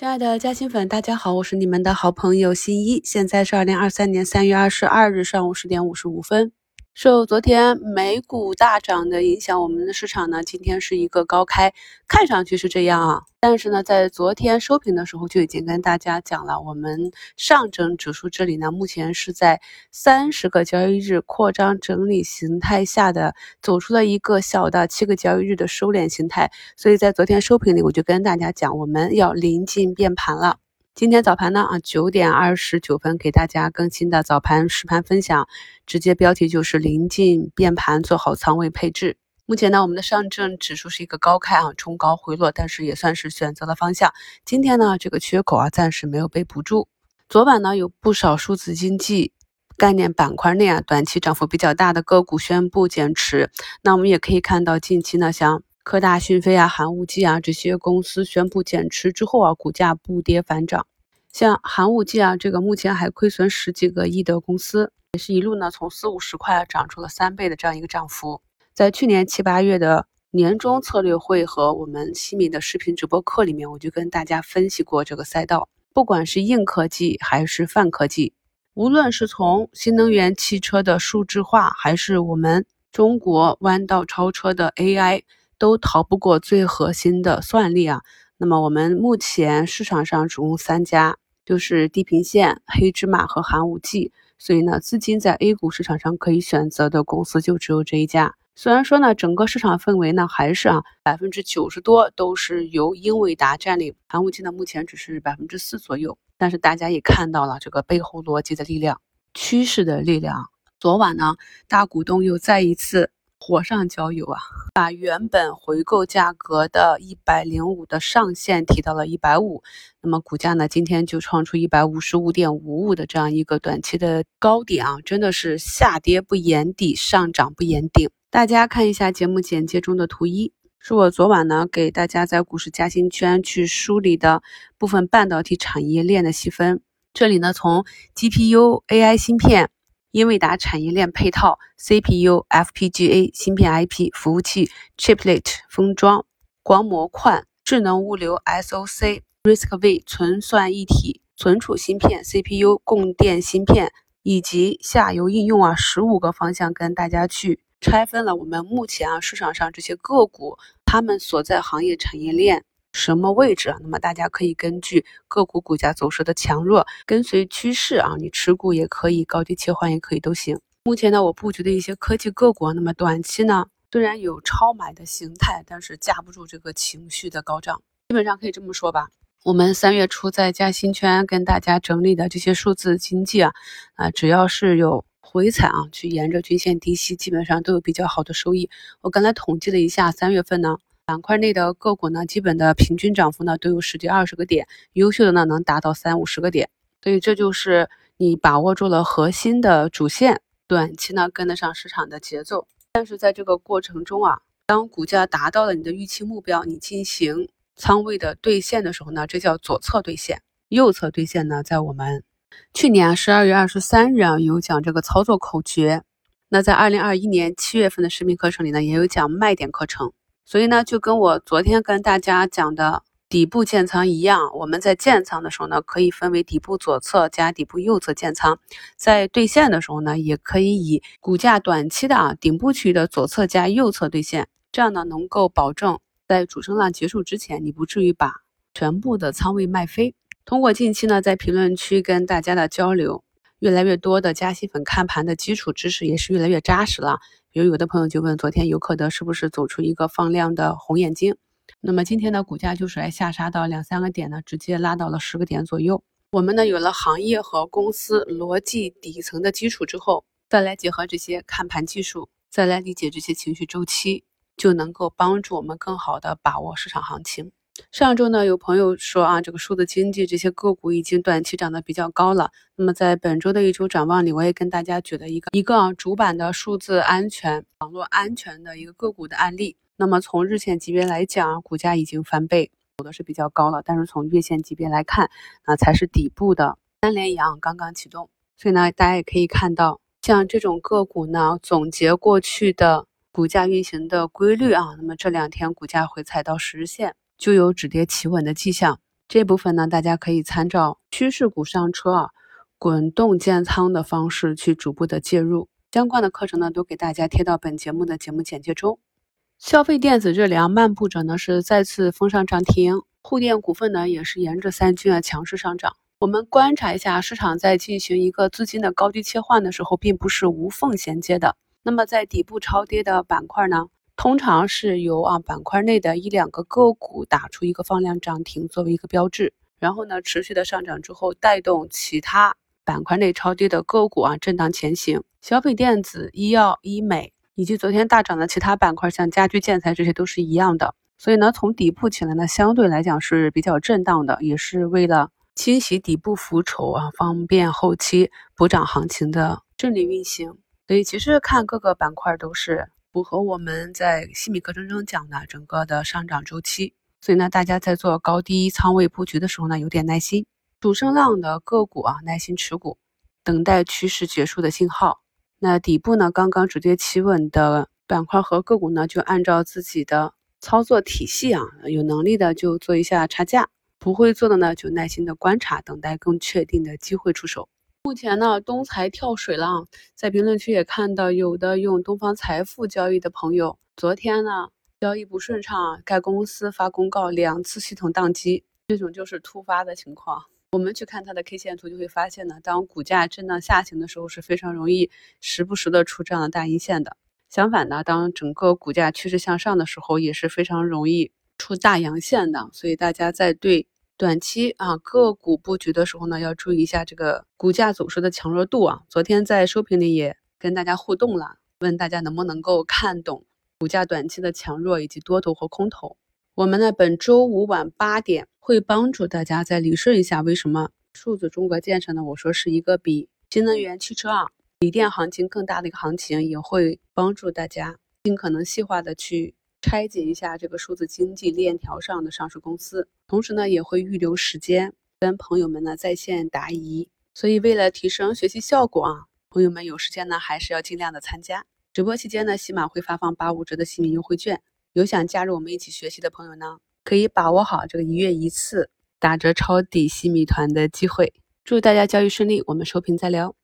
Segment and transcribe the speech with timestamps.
[0.00, 3.02] 亲爱的嘉兴粉，大家好，我是你们的好朋友新一。
[3.04, 6.52] 现在是二零二三年三月二十二日上午十点五十五分。
[6.92, 11.72] 受昨天美股大涨的影响，我们的市场呢今天是一个高开，
[12.08, 13.22] 看上去是这样啊。
[13.38, 19.60] 但是呢，在昨天收评的时候就已经跟大家讲了，我们上证指数这里呢目前是在
[19.92, 30.58] 三十个交易日扩张整理形态下的走出了一个小的七个交易日的收敛形态，所以在昨天收评里我就跟大家讲，我们要临近变盘了。
[31.00, 35.48] 今天早盘呢啊，九点二十九分给大家更新的早盘实盘分享，
[35.86, 39.16] 直接标题就是临近变盘，做好仓位配置。
[39.46, 44.12] 目前呢，我们的上证指数是一个高开啊，冲高回落，但是也算是选择了方向。
[44.44, 46.86] 今天呢，这个缺口啊暂时没有被补住。
[47.30, 49.32] 昨晚呢，有不少数字经济
[49.78, 53.50] 概念板块内啊，短期涨幅比较大的个股宣布减持。
[53.82, 60.86] 那我们也可以看到，近期呢，像科大讯飞啊、寒武纪啊这些公司宣布减持之后啊，股价不跌反涨。
[61.32, 68.40] 像寒武纪啊，这个目前还亏损十几个亿的公司，也是一路呢从四五十块涨出了三倍的这样一个涨幅。
[68.74, 75.68] 在去年七八月的年终策略会和我们西米的视频直播课里面，我就跟大家分析过这个赛道。
[75.92, 78.32] 不管是硬科技还是泛科技，
[78.74, 85.22] 无论是从新能源汽车的数字化，还是我们中国弯道超车的 AI，
[85.58, 88.02] 都逃不过最核心的算力啊。
[88.38, 94.12] 那么我们目前市场上总共三家，就是地平线、黑芝麻和寒武纪。
[94.38, 98.34] 所以呢，资金在 A 股市场上可以选择的公司就只有这一家。
[98.54, 106.18] 虽然说呢，整个市场氛围呢还是啊百分之九十多都是由英伟达占领，寒武纪呢目前只是百分之四左右。
[106.36, 109.00] 但是大家也看到了这个背后逻辑的力量、
[109.34, 110.46] 趋势的力量。
[110.78, 111.36] 昨晚呢，
[111.68, 113.10] 大股东又再一次。
[113.50, 114.38] 火上浇油啊！
[114.72, 119.64] 把原本回购价格的一百零五的上限提到了一百五，
[120.00, 128.08] 那么股价呢，今天就创出一百五十五点五五的这样一个短期的高点啊，真的是下跌不言底，上涨不言顶。
[128.30, 134.44] 大家看一下节目简介中的图一，是我昨晚呢给大家在股市嘉兴圈去梳理的
[134.78, 136.82] 部分半导体产业链的细分。
[137.12, 137.84] 这里呢，从
[138.14, 139.70] GPU、AI 芯片。
[140.12, 146.26] 英伟达产业链配套、CPU、FPGA 芯片、IP 服务器、Chiplet 封装、
[146.64, 153.92] 光模块、智能物流 SOC、RISC-V 存算一体、存储芯片、CPU 供电芯片
[154.24, 158.34] 以及下游应用啊，十五个方向跟大家去拆分了。
[158.34, 162.64] 我们目前啊市场上这些个股，他们所在行业产业链。
[162.92, 163.76] 什么位置啊？
[163.80, 170.58] 那么大家可以根据个股股价走势的强弱，跟随趋势啊，你持股也可以，高低切换也可以，都行。
[170.84, 177.82] 目前呢，我布局的一些科技个股，那么短期呢，虽然有超买的形态，但是架不住这个情绪的高涨。
[178.08, 179.08] 基本上可以这么说吧，
[179.44, 183.52] 我们三月初在嘉兴圈跟大家整理的这些数字经济啊，
[183.94, 188.68] 啊，只要是有回踩啊，去沿着均线低吸，基本上都有比较好的收益。
[189.00, 190.78] 我刚才统计了一下，三月份呢。
[191.10, 196.70] 板块内的个股呢，基本的平均涨幅呢都有十几二十个点，优秀的呢能达到三五十个点，
[197.02, 202.68] 所以这就是你把握住了核心的主线，短期呢跟得上市场的节奏。
[202.92, 210.42] 但是在这个过程中啊，当股价达到了你的预期目标，你进行仓位的兑现的时候呢，这叫左侧兑现。
[210.68, 212.22] 右侧兑现呢，在我们
[212.72, 216.04] 去年十二月二十三日啊有讲这个操作口诀，
[216.50, 220.12] 那在二零二一年七月份的视频课程里呢，也有讲卖点课程。
[220.50, 228.58] 所以呢，就跟我昨天跟大家讲的底部建仓一样，我们在建仓的时候呢，可以分为底部左侧加底部右侧建仓，
[228.96, 238.32] 在兑现的时候呢，也可以以股价短期的啊顶部区域的左侧加右侧兑现，这样呢能够保证在主升浪结束之前，你不至于把
[238.74, 240.16] 全部的仓位卖飞。
[240.44, 243.22] 通过近期呢在评论区跟大家的交流，
[243.60, 247.20] 越来越多的加息粉看盘的基础知识也是越来越扎实了。
[247.50, 251.36] 比如有的朋友就问，昨天尤克德是不是走出一个放量的红眼睛？
[251.80, 256.02] 那么今天的股价就是来下杀到两三个点呢，直接拉到了十个点左右。
[256.32, 264.24] 我们呢有了行业和公司逻辑底层的基础之后，再来结合这些看盘技术，再来理解这些情绪周期，
[264.56, 267.52] 就能够帮助我们更好的把握市场行情。
[267.92, 272.50] 上周呢，有朋友说啊，这个数字经济这些个股已经短期涨得比较高了。
[272.76, 279.76] 那么在本周的一周展望里，我也跟大家举了一个一个主板的数字安全、网络安全的一个个股的案例。
[279.96, 283.82] 那么从日线级别来讲，股价已经翻倍，走的是比较高了。
[283.84, 285.30] 但是从月线级别来看，
[285.64, 288.30] 啊才是底部的三连阳刚刚启动。
[288.56, 297.14] 所以呢，大家也可以看到，像这种个股呢，总结过去的股价运行的规律啊，那么这两天股价回踩到十日线。
[297.40, 302.28] 就有止跌企稳的迹象，这部分呢，大家可以参照趋势股上车啊，
[302.78, 305.70] 滚动建仓的方式去逐步的介入。
[305.90, 308.98] 相关的课程呢，都给大家贴到本节目的节目简介中。
[309.58, 315.96] 消费电子这里啊，漫步者呢是再次封上涨停，沪电股份呢也是沿着三均啊强势上涨。
[316.18, 321.56] 我们观察一下市场在进行一个资金的高低切换的时候，并不是无缝衔接的。
[321.82, 323.86] 那么在底部超跌的板块呢？
[324.22, 335.22] 通常是由啊板块内的一两个个股打出一个放量涨停作为一个标志，然后呢持续的上涨之后带动其他板块内超跌的个股啊震荡前行。
[335.40, 340.94] 消费电子、医药、医美以及昨天大涨的其他板块，像家居建材这些都是一样的。
[341.16, 350.58] 所以呢从底部起来呢相对来讲是比较震荡的，也是为了清洗底部浮筹啊，方便后期补涨行情的顺利运行。
[350.86, 352.90] 所以其实看各个板块都是。
[353.12, 360.46] 符合我们在细米课程中讲的整个的上涨周期，所以呢，大家在做高低仓位布局的时候呢，有点耐心。
[360.78, 362.98] 主升浪的个股啊，耐心持股，
[363.42, 365.22] 等待趋势结束的信号。
[365.58, 373.68] 那底部呢，刚刚直接企稳的板块和个股呢，就按照自己的操作体系啊，有能力的就做一下差价，
[373.98, 377.68] 不会做的呢，就耐心的观察，等待更确定的机会出手。
[378.02, 384.70] 目前呢，东财跳水了，在评论区也看到有的用东方财富交易的朋友，昨天呢
[385.00, 390.42] 交易不顺畅，该公司发公告两次系统宕机，这种就是突发的情况。
[390.72, 395.10] 我们去看它的 K 线图，就会发现呢，当股价震荡下行的时候，是非常容易
[395.40, 397.18] 时不时的出这样的大阴线的。
[397.50, 402.70] 相反呢，当整个股价趋势向上的时候，也是非常容易出大阳线的。
[402.72, 403.86] 所以大家在对。
[404.20, 409.00] 短期啊，个股布局的时候呢，要注意一下这个股价走势的强弱度啊。
[409.08, 413.46] 昨天在收评里也跟大家互动了，问大家能不能够看懂
[413.78, 416.18] 股价短期的强弱以及多头和空头。
[416.54, 422.22] 我们呢，本周五晚八点会帮助大家再理顺一下为什么数字中国建设呢？
[422.22, 424.48] 我说是一个比新能源汽车啊、
[424.80, 429.54] 锂电行情更大的一个行情，也会帮助大家尽可能细化的去。
[429.80, 437.08] 拆解一下这个数字经济链条上的上市公司，同时呢也会预留时间跟朋友们呢在线答疑。
[437.34, 444.60] 所以为了提升学习效果啊，朋友们有时间呢还是要尽量的参加直播期间呢，喜马会发放八五折的西米优惠券。
[444.92, 451.32] 有想加入我们一起学习的朋友呢，可以把握好这个一月一次打折抄底西米团的机会。
[451.64, 453.54] 祝大家交易顺利，我们收评再聊。